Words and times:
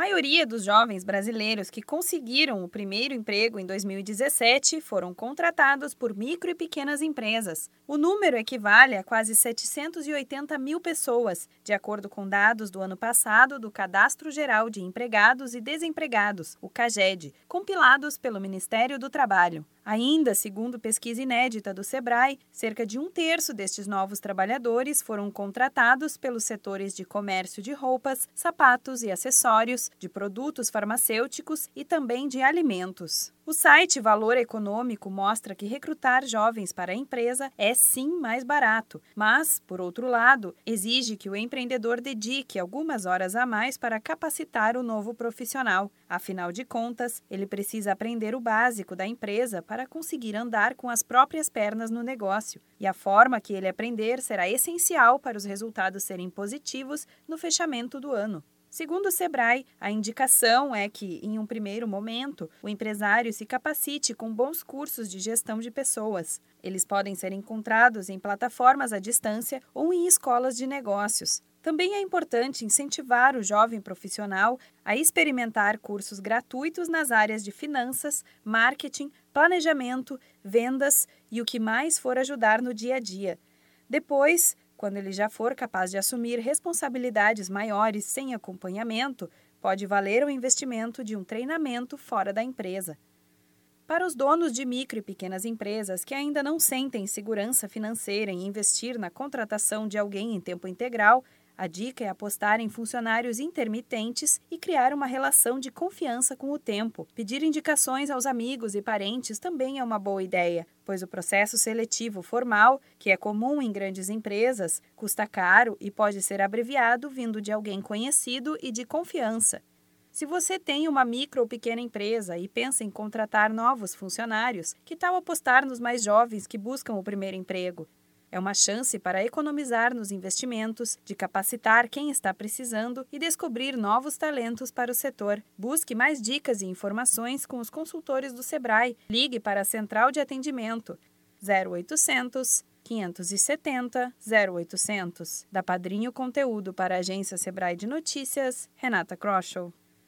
maioria 0.00 0.46
dos 0.46 0.64
jovens 0.64 1.04
brasileiros 1.04 1.68
que 1.68 1.82
conseguiram 1.82 2.64
o 2.64 2.68
primeiro 2.70 3.12
emprego 3.12 3.58
em 3.60 3.66
2017 3.66 4.80
foram 4.80 5.12
contratados 5.12 5.92
por 5.92 6.16
micro 6.16 6.48
e 6.48 6.54
pequenas 6.54 7.02
empresas. 7.02 7.68
O 7.86 7.98
número 7.98 8.38
equivale 8.38 8.96
a 8.96 9.04
quase 9.04 9.34
780 9.34 10.56
mil 10.56 10.80
pessoas, 10.80 11.46
de 11.62 11.74
acordo 11.74 12.08
com 12.08 12.26
dados 12.26 12.70
do 12.70 12.80
ano 12.80 12.96
passado 12.96 13.58
do 13.58 13.70
Cadastro 13.70 14.30
Geral 14.30 14.70
de 14.70 14.80
Empregados 14.80 15.54
e 15.54 15.60
Desempregados, 15.60 16.56
o 16.62 16.70
CAGED, 16.70 17.34
compilados 17.46 18.16
pelo 18.16 18.40
Ministério 18.40 18.98
do 18.98 19.10
Trabalho. 19.10 19.66
Ainda, 19.84 20.34
segundo 20.34 20.78
pesquisa 20.78 21.22
inédita 21.22 21.74
do 21.74 21.82
Sebrae, 21.82 22.38
cerca 22.52 22.86
de 22.86 22.98
um 22.98 23.10
terço 23.10 23.52
destes 23.52 23.86
novos 23.86 24.20
trabalhadores 24.20 25.02
foram 25.02 25.30
contratados 25.30 26.16
pelos 26.16 26.44
setores 26.44 26.94
de 26.94 27.04
comércio 27.04 27.62
de 27.62 27.72
roupas, 27.72 28.28
sapatos 28.34 29.02
e 29.02 29.10
acessórios, 29.10 29.89
de 29.98 30.08
produtos 30.08 30.70
farmacêuticos 30.70 31.68
e 31.74 31.84
também 31.84 32.28
de 32.28 32.42
alimentos. 32.42 33.32
O 33.50 33.52
site 33.52 33.98
Valor 33.98 34.36
Econômico 34.36 35.10
mostra 35.10 35.56
que 35.56 35.66
recrutar 35.66 36.24
jovens 36.24 36.72
para 36.72 36.92
a 36.92 36.94
empresa 36.94 37.50
é 37.58 37.74
sim 37.74 38.20
mais 38.20 38.44
barato, 38.44 39.02
mas, 39.12 39.60
por 39.66 39.80
outro 39.80 40.06
lado, 40.06 40.54
exige 40.64 41.16
que 41.16 41.28
o 41.28 41.34
empreendedor 41.34 42.00
dedique 42.00 42.60
algumas 42.60 43.06
horas 43.06 43.34
a 43.34 43.44
mais 43.44 43.76
para 43.76 43.98
capacitar 43.98 44.76
o 44.76 44.84
novo 44.84 45.12
profissional. 45.12 45.90
Afinal 46.08 46.52
de 46.52 46.64
contas, 46.64 47.22
ele 47.28 47.44
precisa 47.44 47.90
aprender 47.90 48.36
o 48.36 48.40
básico 48.40 48.94
da 48.94 49.06
empresa 49.06 49.60
para 49.60 49.86
conseguir 49.86 50.36
andar 50.36 50.76
com 50.76 50.88
as 50.88 51.02
próprias 51.02 51.48
pernas 51.48 51.90
no 51.90 52.04
negócio, 52.04 52.60
e 52.78 52.86
a 52.86 52.92
forma 52.92 53.40
que 53.40 53.52
ele 53.52 53.66
aprender 53.66 54.22
será 54.22 54.48
essencial 54.48 55.18
para 55.18 55.36
os 55.36 55.44
resultados 55.44 56.04
serem 56.04 56.30
positivos 56.30 57.04
no 57.26 57.36
fechamento 57.36 57.98
do 57.98 58.12
ano. 58.12 58.44
Segundo 58.70 59.06
o 59.06 59.10
Sebrae, 59.10 59.66
a 59.80 59.90
indicação 59.90 60.72
é 60.72 60.88
que, 60.88 61.18
em 61.24 61.40
um 61.40 61.44
primeiro 61.44 61.88
momento, 61.88 62.48
o 62.62 62.68
empresário 62.68 63.32
se 63.32 63.44
capacite 63.44 64.14
com 64.14 64.32
bons 64.32 64.62
cursos 64.62 65.10
de 65.10 65.18
gestão 65.18 65.58
de 65.58 65.72
pessoas. 65.72 66.40
Eles 66.62 66.84
podem 66.84 67.16
ser 67.16 67.32
encontrados 67.32 68.08
em 68.08 68.16
plataformas 68.16 68.92
à 68.92 69.00
distância 69.00 69.60
ou 69.74 69.92
em 69.92 70.06
escolas 70.06 70.56
de 70.56 70.68
negócios. 70.68 71.42
Também 71.60 71.94
é 71.94 72.00
importante 72.00 72.64
incentivar 72.64 73.36
o 73.36 73.42
jovem 73.42 73.80
profissional 73.80 74.56
a 74.84 74.94
experimentar 74.94 75.76
cursos 75.78 76.20
gratuitos 76.20 76.88
nas 76.88 77.10
áreas 77.10 77.42
de 77.42 77.50
finanças, 77.50 78.24
marketing, 78.44 79.10
planejamento, 79.32 80.18
vendas 80.44 81.08
e 81.28 81.42
o 81.42 81.44
que 81.44 81.58
mais 81.58 81.98
for 81.98 82.16
ajudar 82.16 82.62
no 82.62 82.72
dia 82.72 82.94
a 82.94 83.00
dia. 83.00 83.36
Depois, 83.90 84.56
quando 84.76 84.98
ele 84.98 85.10
já 85.10 85.28
for 85.28 85.52
capaz 85.52 85.90
de 85.90 85.98
assumir 85.98 86.38
responsabilidades 86.38 87.50
maiores 87.50 88.04
sem 88.04 88.32
acompanhamento, 88.32 89.28
pode 89.60 89.84
valer 89.84 90.24
o 90.24 90.30
investimento 90.30 91.02
de 91.02 91.16
um 91.16 91.24
treinamento 91.24 91.98
fora 91.98 92.32
da 92.32 92.40
empresa. 92.40 92.96
Para 93.88 94.06
os 94.06 94.14
donos 94.14 94.52
de 94.52 94.64
micro 94.64 95.00
e 95.00 95.02
pequenas 95.02 95.44
empresas 95.44 96.04
que 96.04 96.14
ainda 96.14 96.40
não 96.40 96.60
sentem 96.60 97.04
segurança 97.08 97.68
financeira 97.68 98.30
em 98.30 98.46
investir 98.46 98.96
na 98.96 99.10
contratação 99.10 99.88
de 99.88 99.98
alguém 99.98 100.36
em 100.36 100.40
tempo 100.40 100.68
integral, 100.68 101.24
a 101.60 101.66
dica 101.66 102.02
é 102.02 102.08
apostar 102.08 102.58
em 102.58 102.70
funcionários 102.70 103.38
intermitentes 103.38 104.40
e 104.50 104.56
criar 104.56 104.94
uma 104.94 105.04
relação 105.04 105.60
de 105.60 105.70
confiança 105.70 106.34
com 106.34 106.50
o 106.52 106.58
tempo. 106.58 107.06
Pedir 107.14 107.42
indicações 107.42 108.08
aos 108.08 108.24
amigos 108.24 108.74
e 108.74 108.80
parentes 108.80 109.38
também 109.38 109.78
é 109.78 109.84
uma 109.84 109.98
boa 109.98 110.22
ideia, 110.22 110.66
pois 110.86 111.02
o 111.02 111.06
processo 111.06 111.58
seletivo 111.58 112.22
formal, 112.22 112.80
que 112.98 113.10
é 113.10 113.16
comum 113.18 113.60
em 113.60 113.70
grandes 113.70 114.08
empresas, 114.08 114.80
custa 114.96 115.26
caro 115.26 115.76
e 115.78 115.90
pode 115.90 116.22
ser 116.22 116.40
abreviado 116.40 117.10
vindo 117.10 117.42
de 117.42 117.52
alguém 117.52 117.82
conhecido 117.82 118.56
e 118.62 118.72
de 118.72 118.86
confiança. 118.86 119.60
Se 120.10 120.24
você 120.24 120.58
tem 120.58 120.88
uma 120.88 121.04
micro 121.04 121.42
ou 121.42 121.46
pequena 121.46 121.82
empresa 121.82 122.38
e 122.38 122.48
pensa 122.48 122.84
em 122.84 122.90
contratar 122.90 123.52
novos 123.52 123.94
funcionários, 123.94 124.74
que 124.82 124.96
tal 124.96 125.14
apostar 125.14 125.66
nos 125.66 125.78
mais 125.78 126.02
jovens 126.02 126.46
que 126.46 126.56
buscam 126.56 126.94
o 126.94 127.02
primeiro 127.02 127.36
emprego? 127.36 127.86
É 128.32 128.38
uma 128.38 128.54
chance 128.54 128.98
para 128.98 129.24
economizar 129.24 129.94
nos 129.94 130.12
investimentos, 130.12 130.96
de 131.04 131.14
capacitar 131.14 131.88
quem 131.88 132.10
está 132.10 132.32
precisando 132.32 133.04
e 133.10 133.18
descobrir 133.18 133.76
novos 133.76 134.16
talentos 134.16 134.70
para 134.70 134.92
o 134.92 134.94
setor. 134.94 135.42
Busque 135.58 135.94
mais 135.94 136.22
dicas 136.22 136.62
e 136.62 136.66
informações 136.66 137.44
com 137.44 137.58
os 137.58 137.70
consultores 137.70 138.32
do 138.32 138.42
Sebrae. 138.42 138.96
Ligue 139.08 139.40
para 139.40 139.62
a 139.62 139.64
Central 139.64 140.12
de 140.12 140.20
Atendimento 140.20 140.98
0800 141.42 142.64
570 142.84 144.12
0800. 144.26 145.46
Da 145.50 145.62
Padrinho 145.62 146.12
Conteúdo 146.12 146.72
para 146.72 146.96
a 146.96 146.98
Agência 146.98 147.36
Sebrae 147.36 147.76
de 147.76 147.86
Notícias, 147.86 148.68
Renata 148.74 149.16
Kroschel. 149.16 149.72